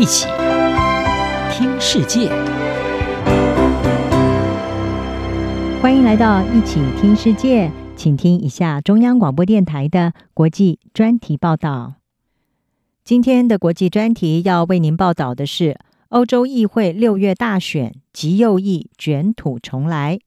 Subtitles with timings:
[0.00, 0.26] 一起
[1.52, 2.30] 听世界，
[5.82, 11.96] 欢迎来到一起听世界，请听一下中央广播电台的国际专题报道。
[13.04, 15.78] 今天的国际专题要为您报道的是
[16.08, 20.18] 欧洲议会六月大选，极右翼卷土重来。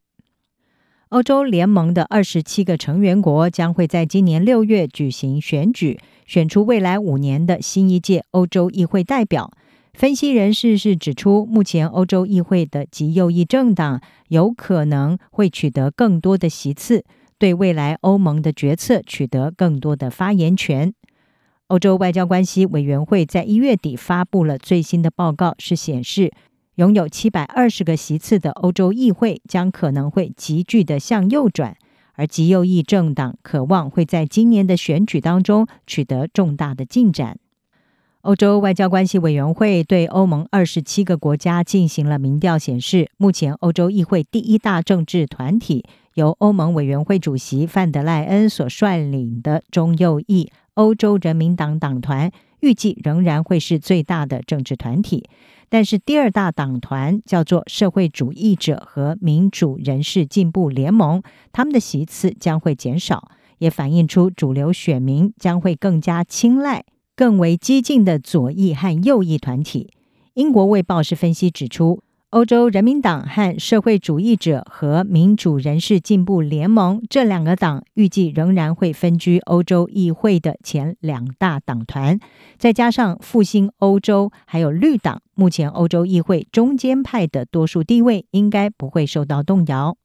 [1.10, 9.52] 欧洲联盟的二十七个成员国将会在今年六月举行选举，选出未来五年的新一届欧洲议会代表。
[9.94, 17.06] 分析人士是指出，目前欧洲议会的极右翼政党有可能会取得更多的席次，
[17.38, 20.94] 对未来欧盟的决策取得更多的发言权。
[21.68, 26.32] 欧洲外交关系委员会在一月底发布了最新的报告，是显示，
[26.76, 31.78] 拥有七百二十个席次的欧洲议会将可能会急剧的向右转，
[32.14, 37.38] 而极右翼政党渴望会在今年的选举当中取得重大的进展。
[38.24, 55.26] 欧洲外交关系委员会对欧盟二十七个国家进行了民调，显示目前欧洲议会第一大政治团体由欧盟委员会主席范德赖恩所率领的中右翼欧洲人民党党团，预计仍然会是最大的政治团体。
[55.68, 61.22] 但是第二大党团叫做社会主义者和民主人士进步联盟，
[61.52, 69.90] 他们的席次将会减少，也反映出主流选民将会更加青睐更为激进的左翼和右翼团体。
[70.34, 82.20] 英国卫报是分析指出，欧洲人民党和社会主义者和民主人士进步联盟这两个党预计仍然会分居欧洲议会的前两大党团，
[82.58, 89.96] 再加上复兴欧洲还有绿党，目前欧洲议会中间派的多数地位应该不会受到动摇，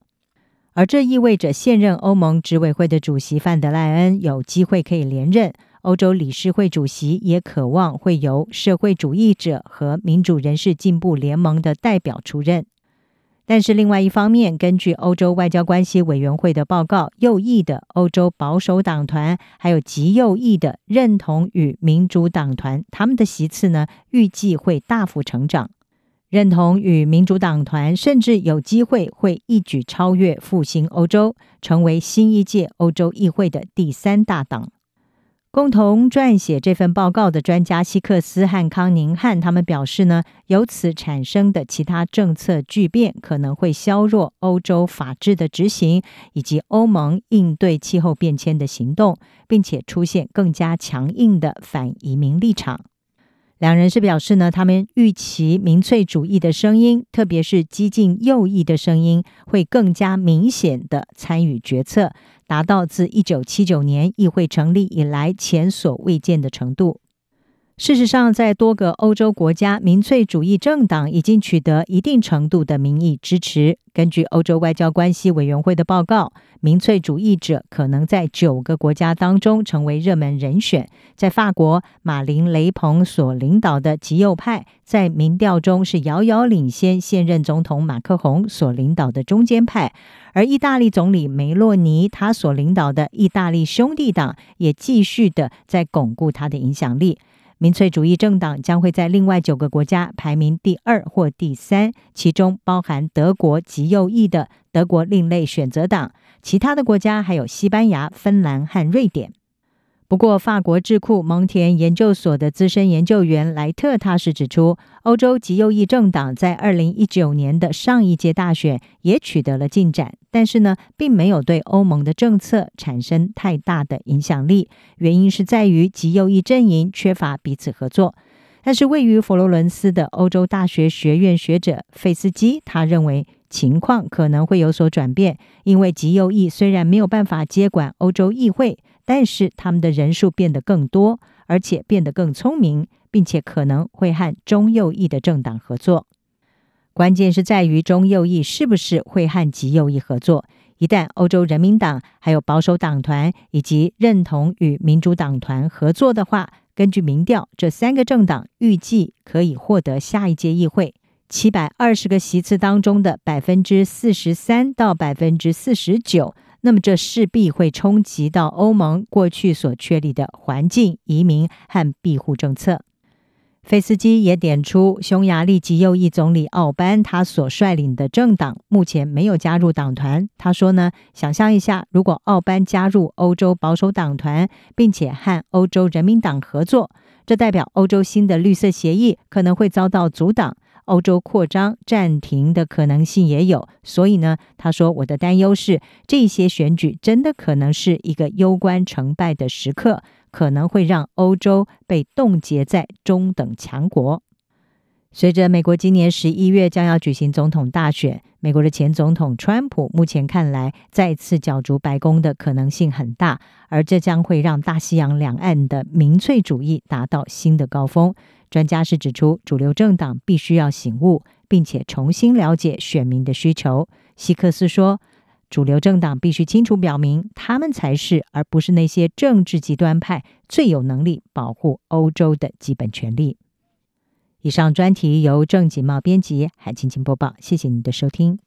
[0.74, 5.50] 而这意味着现任欧盟执委会的主席范德赖恩有机会可以连任。
[5.82, 12.66] 欧洲理事会主席也渴望会由社会主义者和民主人士进步联盟的代表出任，
[13.46, 25.70] 但是另外一方面，根据欧洲外交关系委员会的报告，右翼的欧洲保守党团还有极右翼的认同与民主党团，他们的席次呢，预计会大幅成长。
[26.28, 34.70] 认同与民主党团甚至有机会会一举超越复兴欧洲，成为新一届欧洲议会的第三大党。
[35.50, 46.02] 共同撰写这份报告的专家希克斯和康宁汉，他们表示呢，由此产生的其他政策巨变可能会削弱欧洲法治的执行，
[46.34, 49.16] 以及欧盟应对气候变迁的行动，
[49.48, 52.80] 并且出现更加强硬的反移民立场。
[53.58, 62.12] 两人是表示呢，他们预期民粹主义的声音，特别是激进右翼的声音，会更加明显的参与决策，
[62.46, 67.00] 达到自一九七九年议会成立以来前所未见的程度。
[67.78, 73.78] 事实上，在多个欧洲国家，民粹主义政党已经取得一定程度的民意支持。
[73.94, 80.88] 根据欧洲外交关系委员会的报告，民粹主义者可能在九个国家当中成为热门人选。
[81.14, 89.92] 在法国，马林·雷鹏所领导的极右派在民调中是遥遥领先现任总统马克宏所领导的中间派，
[90.32, 97.16] 而意大利总理梅洛尼他所领导的意大利兄弟党也继续的在巩固他的影响力。
[97.60, 109.32] 民粹主义政党将会在另外九个国家排名第二或第三，其中包含德国极右翼的德国另类选择党，其他的国家还有西班牙、芬兰和瑞典。
[110.08, 124.70] 不过，法国智库蒙田研究所的资深研究员莱特他是指出，欧洲极右翼政党在二零一九年的上一届大选也取得了进展，但是呢，并没有对欧盟的政策产生太大的影响力。
[124.96, 128.14] 原因是在于极右翼阵营缺乏彼此合作。
[128.62, 138.78] 但是，位于佛罗伦斯的欧洲大学学院学者费斯基他认为，情况可能会有所转变，因为极右翼虽然没有办法接管欧洲议会。
[139.08, 146.06] 但是他们的人数变得更多，而且变得更聪明，并且可能会和中右翼的政党合作。
[146.92, 150.44] 关键是在于中右翼是不是会和极右翼合作。
[150.76, 160.92] 一旦欧洲人民党、还有保守党团以及认同与民主党团合作的话，根据民调，这三个政党预计可以获得下一届议会
[161.30, 166.34] 七百二十个席次当中的百分之四十三到百分之四十九。
[166.62, 172.80] 那么，这势必会冲击到欧盟过去所确立的环境、移民和庇护政策。
[173.62, 180.26] 费斯基也点出，匈牙利极右翼总理奥班他所率领的政党目前没有加入党团。
[180.38, 186.90] 他说呢，想象一下，如果奥班加入欧洲保守党团，并且和欧洲人民党合作，
[187.26, 190.56] 这代表欧洲新的绿色协议可能会遭到阻挡，
[190.88, 193.68] 欧洲扩张暂停的可能性也有。
[193.82, 204.22] 所以呢，他说我的担忧是，这些选举真的可能是一个攸关成败的时刻，可能会让欧洲被冻结在中等强国。
[205.10, 218.14] 随着美国今年十一月将要举行总统大选，美国的前总统川普目前看来再次角逐白宫的可能性很大，而这将会让大西洋两岸的民粹主义达到新的高峰。
[218.50, 223.88] 专家是指出，主流政党必须要醒悟，并且重新了解选民的需求。
[224.14, 225.00] 希克斯说，
[225.48, 233.38] 主流政党必须清楚表明，他们才是，而不是那些政治极端派最有能力保护欧洲的基本权利。
[234.42, 237.34] 以上专题由郑锦茂编辑，韩青青播报。
[237.40, 238.38] 谢谢您的收听。